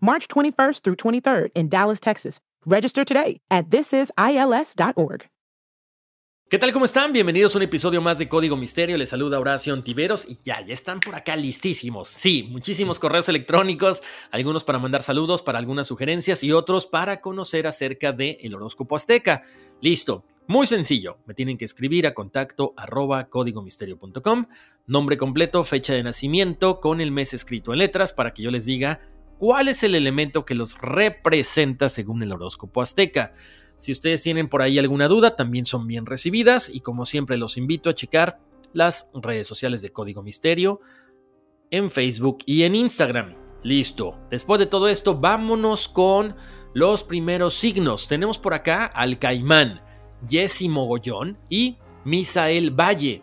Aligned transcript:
March 0.00 0.28
21st 0.28 0.82
through 0.82 0.96
23rd 0.96 1.50
in 1.54 1.68
Dallas, 1.68 2.00
Texas. 2.00 2.40
Register 2.64 3.04
today 3.04 3.40
at 3.50 3.70
thisisils.org. 3.70 5.26
¿Qué 6.48 6.60
tal? 6.60 6.72
¿Cómo 6.72 6.84
están? 6.84 7.12
Bienvenidos 7.12 7.56
a 7.56 7.58
un 7.58 7.64
episodio 7.64 8.00
más 8.00 8.18
de 8.18 8.28
Código 8.28 8.56
Misterio. 8.56 8.96
Les 8.96 9.10
saluda 9.10 9.40
Horacio 9.40 9.74
Antiveros 9.74 10.28
y 10.28 10.38
ya, 10.44 10.60
ya 10.60 10.74
están 10.74 11.00
por 11.00 11.16
acá 11.16 11.34
listísimos. 11.34 12.08
Sí, 12.08 12.44
muchísimos 12.48 13.00
correos 13.00 13.28
electrónicos, 13.28 14.00
algunos 14.30 14.62
para 14.62 14.78
mandar 14.78 15.02
saludos, 15.02 15.42
para 15.42 15.58
algunas 15.58 15.88
sugerencias 15.88 16.44
y 16.44 16.52
otros 16.52 16.86
para 16.86 17.20
conocer 17.20 17.66
acerca 17.66 18.12
del 18.12 18.36
el 18.40 18.54
horóscopo 18.54 18.94
azteca. 18.94 19.42
Listo. 19.80 20.24
Muy 20.46 20.68
sencillo, 20.68 21.18
me 21.26 21.34
tienen 21.34 21.58
que 21.58 21.64
escribir 21.64 22.06
a 22.06 22.14
contacto 22.14 22.72
arroba 22.76 23.28
códigomisterio.com, 23.28 24.46
nombre 24.86 25.16
completo, 25.16 25.64
fecha 25.64 25.94
de 25.94 26.04
nacimiento 26.04 26.78
con 26.80 27.00
el 27.00 27.10
mes 27.10 27.34
escrito 27.34 27.72
en 27.72 27.80
letras 27.80 28.12
para 28.12 28.32
que 28.32 28.44
yo 28.44 28.52
les 28.52 28.64
diga 28.64 29.00
cuál 29.38 29.68
es 29.68 29.82
el 29.82 29.94
elemento 29.94 30.44
que 30.44 30.54
los 30.54 30.78
representa 30.78 31.88
según 31.88 32.22
el 32.22 32.32
horóscopo 32.32 32.82
azteca. 32.82 33.32
Si 33.76 33.92
ustedes 33.92 34.22
tienen 34.22 34.48
por 34.48 34.62
ahí 34.62 34.78
alguna 34.78 35.08
duda, 35.08 35.36
también 35.36 35.64
son 35.64 35.86
bien 35.86 36.06
recibidas 36.06 36.70
y 36.72 36.80
como 36.80 37.04
siempre 37.04 37.36
los 37.36 37.56
invito 37.56 37.90
a 37.90 37.94
checar 37.94 38.40
las 38.72 39.08
redes 39.14 39.46
sociales 39.46 39.82
de 39.82 39.90
Código 39.90 40.22
Misterio 40.22 40.80
en 41.70 41.90
Facebook 41.90 42.38
y 42.46 42.62
en 42.62 42.74
Instagram. 42.74 43.34
Listo. 43.62 44.18
Después 44.30 44.60
de 44.60 44.66
todo 44.66 44.88
esto, 44.88 45.18
vámonos 45.18 45.88
con 45.88 46.36
los 46.72 47.02
primeros 47.02 47.54
signos. 47.54 48.06
Tenemos 48.06 48.38
por 48.38 48.54
acá 48.54 48.84
al 48.86 49.18
Caimán, 49.18 49.80
Jesse 50.28 50.68
Mogollón 50.68 51.38
y 51.48 51.78
Misael 52.04 52.70
Valle. 52.70 53.22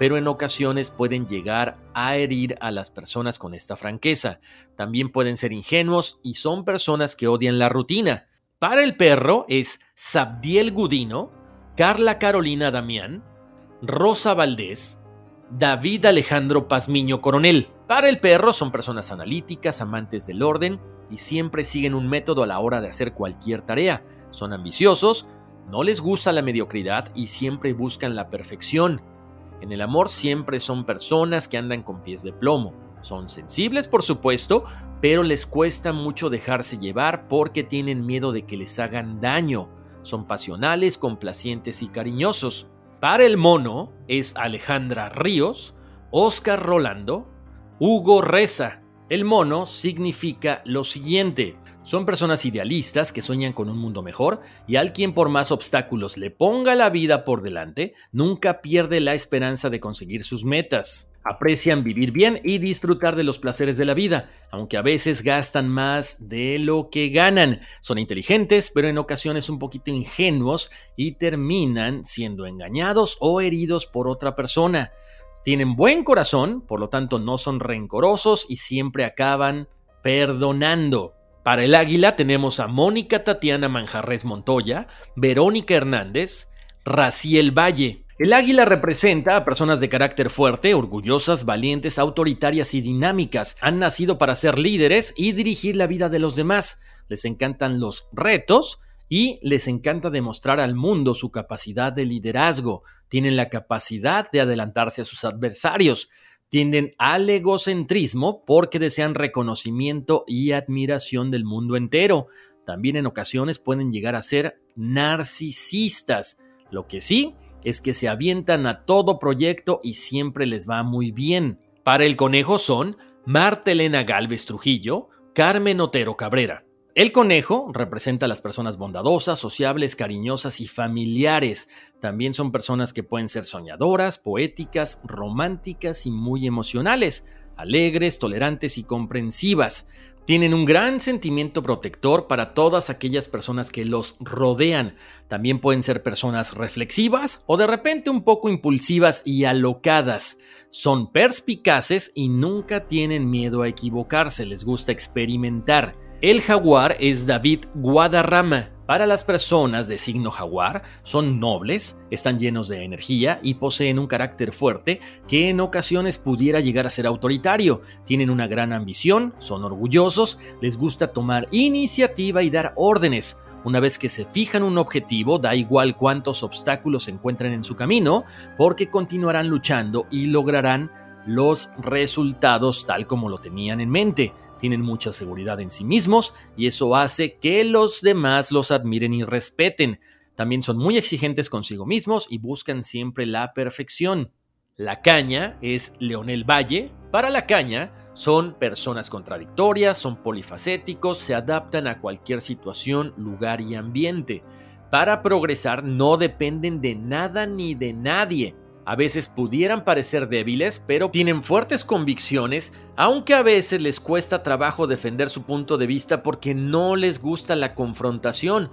pero 0.00 0.16
en 0.16 0.28
ocasiones 0.28 0.90
pueden 0.90 1.26
llegar 1.26 1.76
a 1.92 2.16
herir 2.16 2.56
a 2.62 2.70
las 2.70 2.88
personas 2.88 3.38
con 3.38 3.52
esta 3.52 3.76
franqueza. 3.76 4.40
También 4.74 5.12
pueden 5.12 5.36
ser 5.36 5.52
ingenuos 5.52 6.20
y 6.22 6.34
son 6.34 6.64
personas 6.64 7.14
que 7.14 7.28
odian 7.28 7.58
la 7.58 7.68
rutina. 7.68 8.26
Para 8.58 8.82
el 8.82 8.96
perro 8.96 9.44
es 9.46 9.78
Sabdiel 9.92 10.72
Gudino, 10.72 11.30
Carla 11.76 12.18
Carolina 12.18 12.70
Damián, 12.70 13.22
Rosa 13.82 14.32
Valdés, 14.32 14.96
David 15.50 16.06
Alejandro 16.06 16.66
Pazmiño 16.66 17.20
Coronel. 17.20 17.68
Para 17.86 18.08
el 18.08 18.20
perro 18.20 18.54
son 18.54 18.72
personas 18.72 19.12
analíticas, 19.12 19.82
amantes 19.82 20.26
del 20.26 20.42
orden 20.42 20.80
y 21.10 21.18
siempre 21.18 21.62
siguen 21.62 21.92
un 21.92 22.08
método 22.08 22.42
a 22.42 22.46
la 22.46 22.58
hora 22.58 22.80
de 22.80 22.88
hacer 22.88 23.12
cualquier 23.12 23.60
tarea. 23.66 24.02
Son 24.30 24.54
ambiciosos, 24.54 25.26
no 25.68 25.82
les 25.82 26.00
gusta 26.00 26.32
la 26.32 26.40
mediocridad 26.40 27.14
y 27.14 27.26
siempre 27.26 27.74
buscan 27.74 28.16
la 28.16 28.30
perfección. 28.30 29.02
En 29.60 29.72
el 29.72 29.82
amor 29.82 30.08
siempre 30.08 30.60
son 30.60 30.84
personas 30.84 31.48
que 31.48 31.58
andan 31.58 31.82
con 31.82 32.02
pies 32.02 32.22
de 32.22 32.32
plomo. 32.32 32.72
Son 33.02 33.28
sensibles, 33.28 33.88
por 33.88 34.02
supuesto, 34.02 34.64
pero 35.00 35.22
les 35.22 35.46
cuesta 35.46 35.92
mucho 35.92 36.30
dejarse 36.30 36.78
llevar 36.78 37.28
porque 37.28 37.62
tienen 37.62 38.04
miedo 38.04 38.32
de 38.32 38.42
que 38.42 38.56
les 38.56 38.78
hagan 38.78 39.20
daño. 39.20 39.68
Son 40.02 40.26
pasionales, 40.26 40.98
complacientes 40.98 41.82
y 41.82 41.88
cariñosos. 41.88 42.66
Para 43.00 43.24
el 43.24 43.36
mono 43.36 43.92
es 44.08 44.36
Alejandra 44.36 45.08
Ríos, 45.08 45.74
Oscar 46.10 46.62
Rolando, 46.62 47.26
Hugo 47.78 48.20
Reza. 48.20 48.79
El 49.10 49.24
mono 49.24 49.66
significa 49.66 50.62
lo 50.64 50.84
siguiente. 50.84 51.56
Son 51.82 52.06
personas 52.06 52.46
idealistas 52.46 53.12
que 53.12 53.22
sueñan 53.22 53.52
con 53.52 53.68
un 53.68 53.76
mundo 53.76 54.04
mejor 54.04 54.40
y 54.68 54.76
al 54.76 54.92
quien 54.92 55.14
por 55.14 55.28
más 55.28 55.50
obstáculos 55.50 56.16
le 56.16 56.30
ponga 56.30 56.76
la 56.76 56.90
vida 56.90 57.24
por 57.24 57.42
delante, 57.42 57.94
nunca 58.12 58.60
pierde 58.60 59.00
la 59.00 59.14
esperanza 59.14 59.68
de 59.68 59.80
conseguir 59.80 60.22
sus 60.22 60.44
metas. 60.44 61.10
Aprecian 61.24 61.82
vivir 61.82 62.12
bien 62.12 62.40
y 62.44 62.58
disfrutar 62.58 63.16
de 63.16 63.24
los 63.24 63.40
placeres 63.40 63.76
de 63.76 63.84
la 63.84 63.94
vida, 63.94 64.30
aunque 64.52 64.76
a 64.76 64.82
veces 64.82 65.24
gastan 65.24 65.68
más 65.68 66.28
de 66.28 66.60
lo 66.60 66.88
que 66.88 67.08
ganan. 67.08 67.62
Son 67.80 67.98
inteligentes, 67.98 68.70
pero 68.72 68.86
en 68.86 68.96
ocasiones 68.96 69.50
un 69.50 69.58
poquito 69.58 69.90
ingenuos 69.90 70.70
y 70.94 71.16
terminan 71.16 72.04
siendo 72.04 72.46
engañados 72.46 73.16
o 73.18 73.40
heridos 73.40 73.86
por 73.86 74.06
otra 74.06 74.36
persona. 74.36 74.92
Tienen 75.42 75.74
buen 75.74 76.04
corazón, 76.04 76.60
por 76.60 76.80
lo 76.80 76.88
tanto 76.88 77.18
no 77.18 77.38
son 77.38 77.60
rencorosos 77.60 78.44
y 78.48 78.56
siempre 78.56 79.04
acaban 79.04 79.68
perdonando. 80.02 81.14
Para 81.42 81.64
el 81.64 81.74
águila 81.74 82.16
tenemos 82.16 82.60
a 82.60 82.66
Mónica 82.66 83.24
Tatiana 83.24 83.68
Manjarres 83.68 84.26
Montoya, 84.26 84.86
Verónica 85.16 85.74
Hernández, 85.74 86.48
Raciel 86.84 87.56
Valle. 87.56 88.04
El 88.18 88.34
águila 88.34 88.66
representa 88.66 89.34
a 89.34 89.46
personas 89.46 89.80
de 89.80 89.88
carácter 89.88 90.28
fuerte, 90.28 90.74
orgullosas, 90.74 91.46
valientes, 91.46 91.98
autoritarias 91.98 92.74
y 92.74 92.82
dinámicas. 92.82 93.56
Han 93.62 93.78
nacido 93.78 94.18
para 94.18 94.34
ser 94.34 94.58
líderes 94.58 95.14
y 95.16 95.32
dirigir 95.32 95.74
la 95.74 95.86
vida 95.86 96.10
de 96.10 96.18
los 96.18 96.36
demás. 96.36 96.78
Les 97.08 97.24
encantan 97.24 97.80
los 97.80 98.06
retos 98.12 98.78
y 99.10 99.38
les 99.42 99.68
encanta 99.68 100.08
demostrar 100.08 100.58
al 100.58 100.74
mundo 100.74 101.14
su 101.14 101.30
capacidad 101.30 101.92
de 101.92 102.06
liderazgo. 102.06 102.84
Tienen 103.08 103.36
la 103.36 103.50
capacidad 103.50 104.30
de 104.30 104.40
adelantarse 104.40 105.02
a 105.02 105.04
sus 105.04 105.24
adversarios 105.24 106.08
tienden 106.50 106.94
al 106.98 107.30
egocentrismo 107.30 108.44
porque 108.44 108.78
desean 108.78 109.14
reconocimiento 109.14 110.24
y 110.26 110.52
admiración 110.52 111.30
del 111.30 111.44
mundo 111.44 111.76
entero. 111.76 112.26
También 112.66 112.96
en 112.96 113.06
ocasiones 113.06 113.58
pueden 113.58 113.92
llegar 113.92 114.16
a 114.16 114.22
ser 114.22 114.60
narcisistas. 114.76 116.38
Lo 116.70 116.86
que 116.86 117.00
sí 117.00 117.34
es 117.64 117.80
que 117.80 117.94
se 117.94 118.08
avientan 118.08 118.66
a 118.66 118.84
todo 118.84 119.18
proyecto 119.18 119.80
y 119.82 119.94
siempre 119.94 120.44
les 120.44 120.68
va 120.68 120.82
muy 120.82 121.12
bien. 121.12 121.60
Para 121.84 122.04
el 122.04 122.16
conejo 122.16 122.58
son 122.58 122.96
Marta 123.24 123.70
Elena 123.70 124.02
Galvez 124.02 124.44
Trujillo, 124.44 125.08
Carmen 125.34 125.80
Otero 125.80 126.16
Cabrera. 126.16 126.64
El 126.96 127.12
conejo 127.12 127.70
representa 127.72 128.26
a 128.26 128.28
las 128.28 128.40
personas 128.40 128.76
bondadosas, 128.76 129.38
sociables, 129.38 129.94
cariñosas 129.94 130.60
y 130.60 130.66
familiares. 130.66 131.68
También 132.00 132.34
son 132.34 132.50
personas 132.50 132.92
que 132.92 133.04
pueden 133.04 133.28
ser 133.28 133.44
soñadoras, 133.44 134.18
poéticas, 134.18 134.98
románticas 135.04 136.04
y 136.04 136.10
muy 136.10 136.48
emocionales, 136.48 137.26
alegres, 137.56 138.18
tolerantes 138.18 138.76
y 138.76 138.82
comprensivas. 138.82 139.86
Tienen 140.24 140.52
un 140.52 140.64
gran 140.64 141.00
sentimiento 141.00 141.62
protector 141.62 142.26
para 142.26 142.54
todas 142.54 142.90
aquellas 142.90 143.28
personas 143.28 143.70
que 143.70 143.84
los 143.84 144.16
rodean. 144.18 144.96
También 145.28 145.60
pueden 145.60 145.84
ser 145.84 146.02
personas 146.02 146.54
reflexivas 146.54 147.42
o 147.46 147.56
de 147.56 147.68
repente 147.68 148.10
un 148.10 148.24
poco 148.24 148.48
impulsivas 148.48 149.22
y 149.24 149.44
alocadas. 149.44 150.38
Son 150.70 151.12
perspicaces 151.12 152.10
y 152.16 152.28
nunca 152.28 152.88
tienen 152.88 153.30
miedo 153.30 153.62
a 153.62 153.68
equivocarse, 153.68 154.44
les 154.44 154.64
gusta 154.64 154.90
experimentar. 154.90 156.09
El 156.22 156.42
jaguar 156.42 156.98
es 157.00 157.24
David 157.26 157.64
Guadarrama. 157.74 158.68
Para 158.84 159.06
las 159.06 159.24
personas 159.24 159.88
de 159.88 159.96
signo 159.96 160.30
jaguar, 160.30 160.82
son 161.02 161.40
nobles, 161.40 161.96
están 162.10 162.38
llenos 162.38 162.68
de 162.68 162.84
energía 162.84 163.40
y 163.42 163.54
poseen 163.54 163.98
un 163.98 164.06
carácter 164.06 164.52
fuerte 164.52 165.00
que 165.26 165.48
en 165.48 165.60
ocasiones 165.60 166.18
pudiera 166.18 166.60
llegar 166.60 166.86
a 166.86 166.90
ser 166.90 167.06
autoritario. 167.06 167.80
Tienen 168.04 168.28
una 168.28 168.46
gran 168.46 168.74
ambición, 168.74 169.32
son 169.38 169.64
orgullosos, 169.64 170.38
les 170.60 170.76
gusta 170.76 171.06
tomar 171.06 171.48
iniciativa 171.52 172.42
y 172.42 172.50
dar 172.50 172.74
órdenes. 172.76 173.38
Una 173.64 173.80
vez 173.80 173.98
que 173.98 174.10
se 174.10 174.26
fijan 174.26 174.62
un 174.62 174.76
objetivo, 174.76 175.38
da 175.38 175.54
igual 175.54 175.96
cuántos 175.96 176.42
obstáculos 176.42 177.04
se 177.04 177.12
encuentren 177.12 177.54
en 177.54 177.64
su 177.64 177.76
camino, 177.76 178.24
porque 178.58 178.90
continuarán 178.90 179.48
luchando 179.48 180.06
y 180.10 180.26
lograrán 180.26 180.90
los 181.26 181.70
resultados 181.78 182.84
tal 182.84 183.06
como 183.06 183.28
lo 183.30 183.38
tenían 183.38 183.80
en 183.80 183.88
mente. 183.88 184.34
Tienen 184.60 184.82
mucha 184.82 185.10
seguridad 185.12 185.60
en 185.60 185.70
sí 185.70 185.84
mismos 185.84 186.34
y 186.56 186.66
eso 186.66 186.94
hace 186.94 187.38
que 187.38 187.64
los 187.64 188.02
demás 188.02 188.52
los 188.52 188.70
admiren 188.70 189.14
y 189.14 189.24
respeten. 189.24 190.00
También 190.34 190.62
son 190.62 190.78
muy 190.78 190.96
exigentes 190.96 191.50
consigo 191.50 191.86
mismos 191.86 192.26
y 192.30 192.38
buscan 192.38 192.82
siempre 192.82 193.26
la 193.26 193.52
perfección. 193.52 194.30
La 194.76 195.02
caña 195.02 195.58
es 195.60 195.92
Leonel 195.98 196.44
Valle. 196.44 196.90
Para 197.10 197.28
la 197.28 197.46
caña 197.46 197.92
son 198.14 198.54
personas 198.54 199.10
contradictorias, 199.10 199.98
son 199.98 200.16
polifacéticos, 200.16 201.18
se 201.18 201.34
adaptan 201.34 201.86
a 201.86 202.00
cualquier 202.00 202.40
situación, 202.40 203.12
lugar 203.16 203.60
y 203.60 203.74
ambiente. 203.74 204.42
Para 204.90 205.22
progresar 205.22 205.84
no 205.84 206.16
dependen 206.16 206.80
de 206.80 206.94
nada 206.94 207.46
ni 207.46 207.74
de 207.74 207.92
nadie. 207.92 208.56
A 208.84 208.96
veces 208.96 209.28
pudieran 209.28 209.84
parecer 209.84 210.28
débiles, 210.28 210.82
pero 210.86 211.10
tienen 211.10 211.42
fuertes 211.42 211.84
convicciones, 211.84 212.72
aunque 212.96 213.34
a 213.34 213.42
veces 213.42 213.80
les 213.82 214.00
cuesta 214.00 214.42
trabajo 214.42 214.86
defender 214.86 215.28
su 215.28 215.42
punto 215.42 215.76
de 215.78 215.86
vista 215.86 216.22
porque 216.22 216.54
no 216.54 216.96
les 216.96 217.20
gusta 217.20 217.56
la 217.56 217.74
confrontación. 217.74 218.70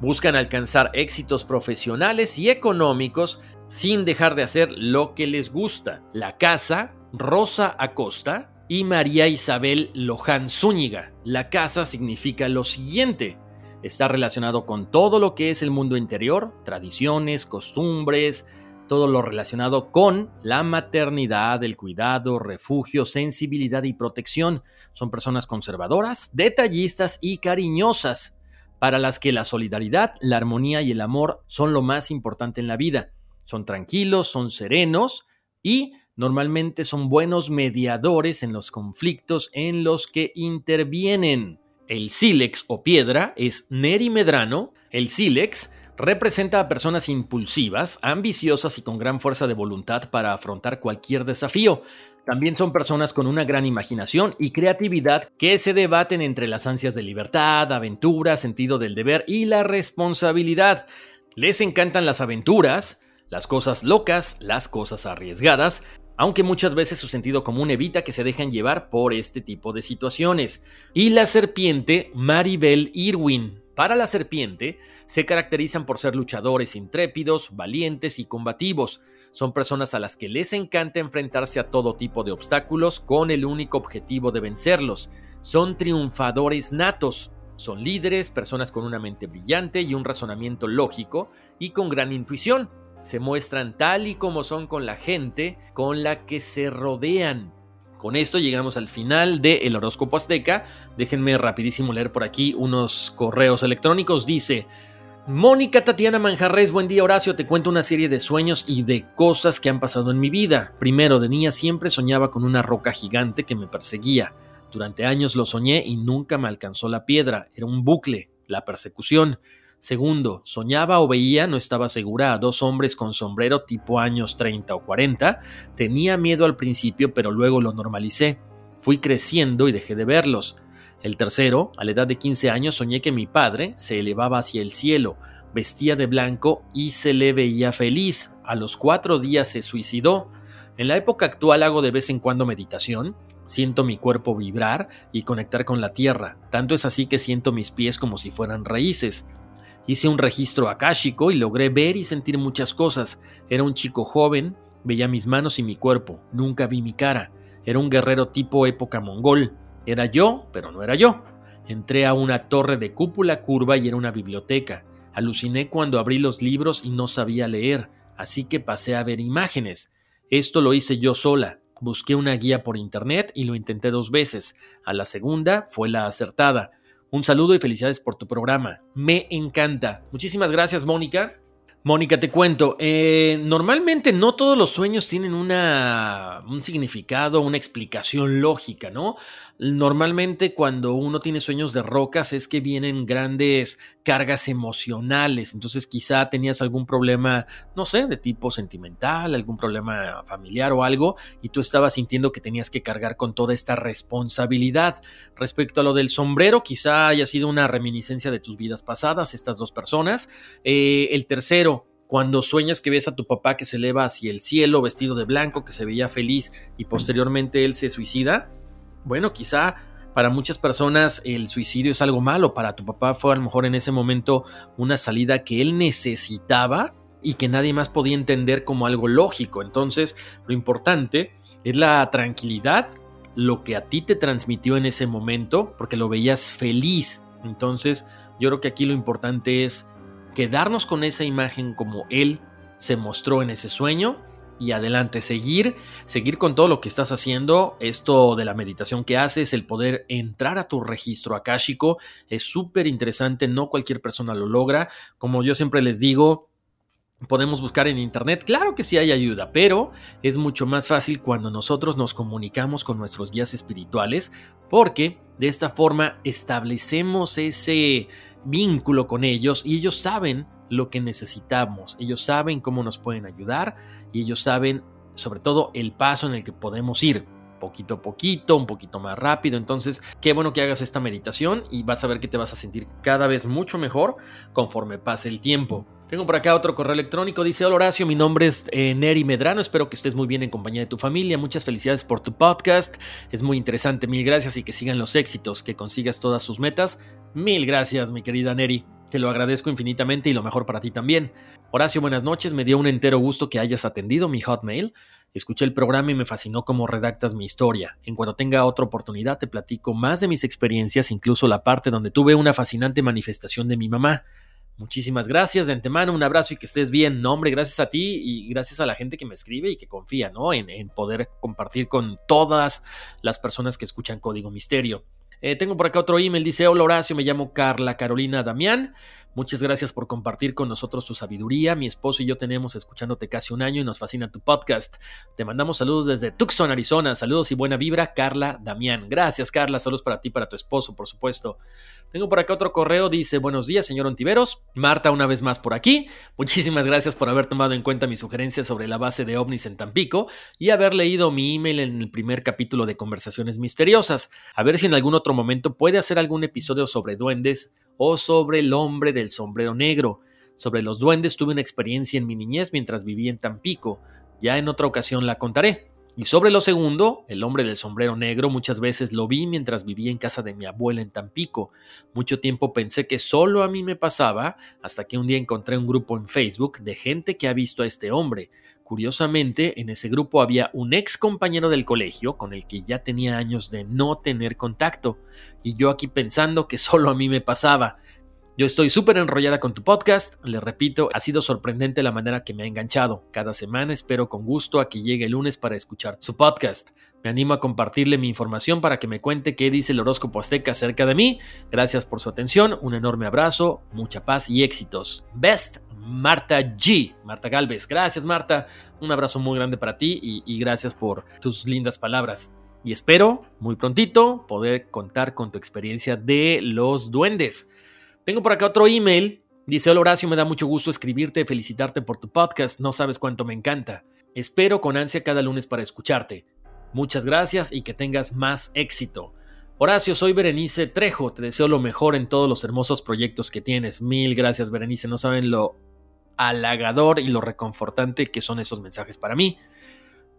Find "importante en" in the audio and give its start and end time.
32.10-32.66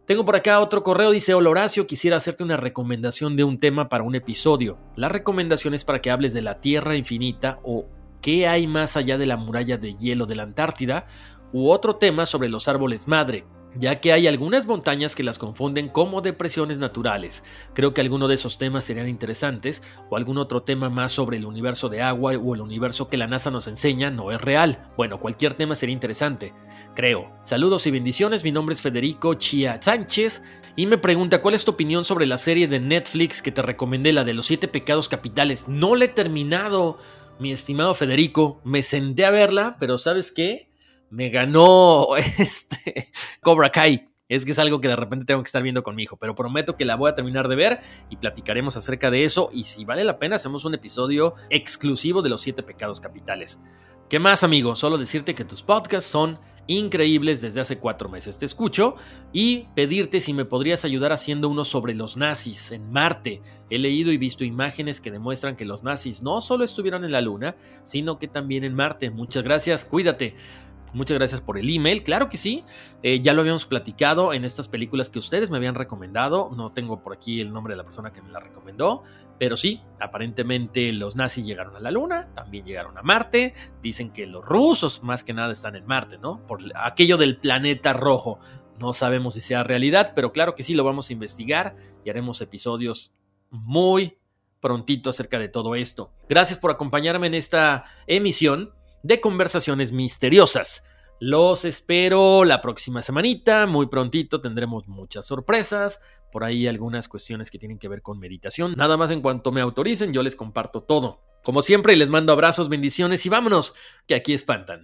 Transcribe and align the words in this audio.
Tengo 0.06 0.24
por 0.24 0.36
acá 0.36 0.60
otro 0.60 0.84
correo, 0.84 1.10
dice, 1.10 1.34
hola 1.34 1.50
Horacio, 1.50 1.88
quisiera 1.88 2.18
hacerte 2.18 2.44
una 2.44 2.58
recomendación 2.58 3.36
de 3.36 3.44
un 3.44 3.60
tema 3.60 3.90
para 3.90 4.04
un 4.04 4.14
episodio. 4.14 4.78
La 4.96 5.10
recomendación 5.10 5.74
es 5.74 5.84
para 5.84 6.00
que 6.00 6.12
hables 6.12 6.32
de 6.32 6.44
la 6.44 6.62
Tierra 6.62 6.96
infinita 6.96 7.58
o 7.64 7.88
qué 8.22 8.48
hay 8.48 8.68
más 8.68 8.98
allá 8.98 9.18
de 9.18 9.26
la 9.26 9.36
muralla 9.36 9.80
de 9.80 9.96
hielo 9.96 10.28
de 10.28 10.36
la 10.36 10.44
Antártida, 10.44 11.08
u 11.54 11.70
otro 11.70 11.96
tema 11.96 12.28
sobre 12.28 12.50
los 12.50 12.68
árboles 12.68 13.08
madre 13.08 13.46
ya 13.78 14.00
que 14.00 14.14
hay 14.14 14.28
algunas 14.28 14.66
montañas 14.66 15.16
que 15.16 15.24
las 15.24 15.38
confunden 15.38 15.90
como 15.90 16.22
depresiones 16.22 16.78
naturales. 16.78 17.44
Creo 17.74 17.94
que 17.94 18.02
alguno 18.02 18.28
de 18.28 18.36
esos 18.36 18.58
temas 18.58 18.86
serían 18.86 19.10
interesantes, 19.10 19.84
o 20.10 20.18
algún 20.18 20.38
otro 20.38 20.64
tema 20.64 20.90
más 20.90 21.12
sobre 21.12 21.38
el 21.38 21.46
universo 21.46 21.90
de 21.90 22.02
agua 22.02 22.34
o 22.34 22.56
el 22.56 22.62
universo 22.62 23.10
que 23.10 23.18
la 23.18 23.28
NASA 23.28 23.52
nos 23.52 23.68
enseña 23.68 24.10
no 24.10 24.32
es 24.32 24.42
real. 24.42 24.90
Bueno, 24.98 25.20
cualquier 25.20 25.54
tema 25.54 25.76
sería 25.76 25.94
interesante, 25.94 26.54
creo. 26.96 27.32
Saludos 27.44 27.86
y 27.88 27.92
bendiciones, 27.92 28.44
mi 28.44 28.52
nombre 28.52 28.74
es 28.74 28.82
Federico 28.82 29.34
Chia 29.36 29.82
Sánchez 29.82 30.42
y 30.76 30.88
me 30.88 30.98
pregunta 30.98 31.42
cuál 31.42 31.56
es 31.56 31.66
tu 31.66 31.72
opinión 31.72 32.04
sobre 32.04 32.26
la 32.26 32.38
serie 32.38 32.68
de 32.68 32.80
Netflix 32.80 33.42
que 33.42 33.52
te 33.52 33.62
recomendé, 33.62 34.12
la 34.14 34.24
de 34.24 34.34
los 34.34 34.46
siete 34.46 34.68
pecados 34.68 35.10
capitales. 35.10 35.68
No 35.68 35.96
la 35.96 36.06
he 36.06 36.10
terminado, 36.10 36.98
mi 37.40 37.52
estimado 37.52 37.94
Federico, 37.94 38.62
me 38.64 38.82
senté 38.82 39.26
a 39.26 39.32
verla, 39.32 39.78
pero 39.80 39.98
¿sabes 39.98 40.32
qué? 40.32 40.70
Me 41.16 41.30
ganó 41.30 42.16
este 42.18 43.12
Cobra 43.42 43.72
Kai. 43.72 44.10
Es 44.28 44.44
que 44.44 44.52
es 44.52 44.60
algo 44.60 44.82
que 44.82 44.88
de 44.88 44.96
repente 44.96 45.26
tengo 45.26 45.44
que 45.44 45.48
estar 45.48 45.62
viendo 45.62 45.84
con 45.84 45.96
mi 45.96 46.04
hijo, 46.04 46.18
pero 46.18 46.34
prometo 46.34 46.76
que 46.76 46.84
la 46.84 46.96
voy 46.96 47.12
a 47.12 47.16
terminar 47.16 47.48
de 47.48 47.56
ver 47.56 47.80
y 48.10 48.18
platicaremos 48.18 48.76
acerca 48.76 49.12
de 49.12 49.24
eso. 49.24 49.50
Y 49.54 49.64
si 49.64 49.86
vale 49.86 50.04
la 50.04 50.18
pena, 50.18 50.38
hacemos 50.38 50.66
un 50.66 50.74
episodio 50.74 51.36
exclusivo 51.52 52.24
de 52.24 52.30
los 52.30 52.42
siete 52.42 52.64
pecados 52.64 53.00
capitales. 53.00 53.60
¿Qué 54.10 54.18
más, 54.18 54.44
amigo? 54.44 54.76
Solo 54.76 54.98
decirte 54.98 55.36
que 55.36 55.46
tus 55.46 55.62
podcasts 55.62 56.10
son 56.10 56.40
increíbles 56.68 57.42
desde 57.42 57.62
hace 57.62 57.78
cuatro 57.78 58.10
meses. 58.10 58.40
Te 58.40 58.46
escucho 58.46 58.96
y 59.32 59.68
pedirte 59.76 60.20
si 60.20 60.34
me 60.34 60.46
podrías 60.46 60.86
ayudar 60.86 61.12
haciendo 61.12 61.48
uno 61.48 61.64
sobre 61.64 61.94
los 61.94 62.18
nazis 62.18 62.72
en 62.72 62.92
Marte. 62.92 63.44
He 63.70 63.78
leído 63.78 64.12
y 64.12 64.18
visto 64.18 64.44
imágenes 64.44 65.02
que 65.02 65.12
demuestran 65.12 65.56
que 65.56 65.66
los 65.66 65.84
nazis 65.84 66.24
no 66.24 66.42
solo 66.42 66.64
estuvieron 66.64 67.06
en 67.06 67.12
la 67.12 67.22
Luna, 67.22 67.56
sino 67.84 68.18
que 68.18 68.28
también 68.28 68.64
en 68.64 68.74
Marte. 68.74 69.12
Muchas 69.12 69.44
gracias, 69.44 69.86
cuídate. 69.86 70.36
Muchas 70.96 71.18
gracias 71.18 71.42
por 71.42 71.58
el 71.58 71.70
email. 71.70 72.04
Claro 72.04 72.30
que 72.30 72.38
sí. 72.38 72.64
Eh, 73.04 73.20
ya 73.20 73.34
lo 73.34 73.42
habíamos 73.42 73.66
platicado 73.66 74.32
en 74.32 74.46
estas 74.46 74.70
películas 74.70 75.10
que 75.10 75.20
ustedes 75.20 75.52
me 75.52 75.58
habían 75.58 75.76
recomendado. 75.76 76.50
No 76.56 76.72
tengo 76.72 77.04
por 77.04 77.14
aquí 77.14 77.42
el 77.42 77.52
nombre 77.52 77.74
de 77.74 77.78
la 77.78 77.84
persona 77.84 78.14
que 78.14 78.22
me 78.22 78.32
la 78.32 78.40
recomendó. 78.40 79.04
Pero 79.38 79.58
sí, 79.58 79.82
aparentemente 80.00 80.94
los 80.94 81.18
nazis 81.18 81.46
llegaron 81.46 81.76
a 81.76 81.82
la 81.82 81.92
Luna, 81.92 82.30
también 82.34 82.66
llegaron 82.66 82.98
a 82.98 83.02
Marte. 83.02 83.54
Dicen 83.84 84.12
que 84.12 84.26
los 84.26 84.46
rusos 84.46 85.04
más 85.04 85.26
que 85.26 85.34
nada 85.34 85.52
están 85.52 85.76
en 85.76 85.86
Marte, 85.86 86.18
¿no? 86.18 86.48
Por 86.48 86.62
aquello 86.76 87.18
del 87.18 87.36
planeta 87.36 87.92
rojo. 87.92 88.40
No 88.80 88.94
sabemos 88.94 89.34
si 89.34 89.42
sea 89.42 89.64
realidad, 89.64 90.14
pero 90.16 90.32
claro 90.32 90.56
que 90.56 90.64
sí 90.64 90.76
lo 90.76 90.86
vamos 90.86 91.10
a 91.10 91.14
investigar 91.14 91.76
y 92.06 92.10
haremos 92.10 92.40
episodios 92.40 93.14
muy 93.50 94.18
prontito 94.62 95.10
acerca 95.10 95.40
de 95.40 95.50
todo 95.50 95.76
esto. 95.76 96.14
Gracias 96.30 96.58
por 96.58 96.72
acompañarme 96.72 97.28
en 97.28 97.34
esta 97.34 97.84
emisión 98.08 98.74
de 99.06 99.22
Conversaciones 99.22 99.92
Misteriosas. 99.92 100.84
Los 101.20 101.64
espero 101.64 102.44
la 102.44 102.60
próxima 102.60 103.04
semanita, 103.04 103.68
muy 103.68 103.86
prontito 103.86 104.42
tendremos 104.42 104.88
muchas 104.88 105.28
sorpresas, 105.28 106.02
por 106.32 106.44
ahí 106.44 106.66
algunas 106.66 107.08
cuestiones 107.08 107.52
que 107.52 107.60
tienen 107.60 107.78
que 107.78 107.88
ver 107.88 108.02
con 108.02 108.18
meditación. 108.18 108.74
Nada 108.76 108.98
más 108.98 109.12
en 109.12 109.22
cuanto 109.22 109.52
me 109.52 109.62
autoricen, 109.62 110.12
yo 110.12 110.24
les 110.24 110.36
comparto 110.36 110.82
todo. 110.82 111.22
Como 111.44 111.62
siempre, 111.62 111.96
les 111.96 112.10
mando 112.10 112.34
abrazos, 112.34 112.68
bendiciones 112.68 113.24
y 113.28 113.30
vámonos, 113.30 113.76
que 114.08 114.16
aquí 114.16 114.34
espantan. 114.34 114.84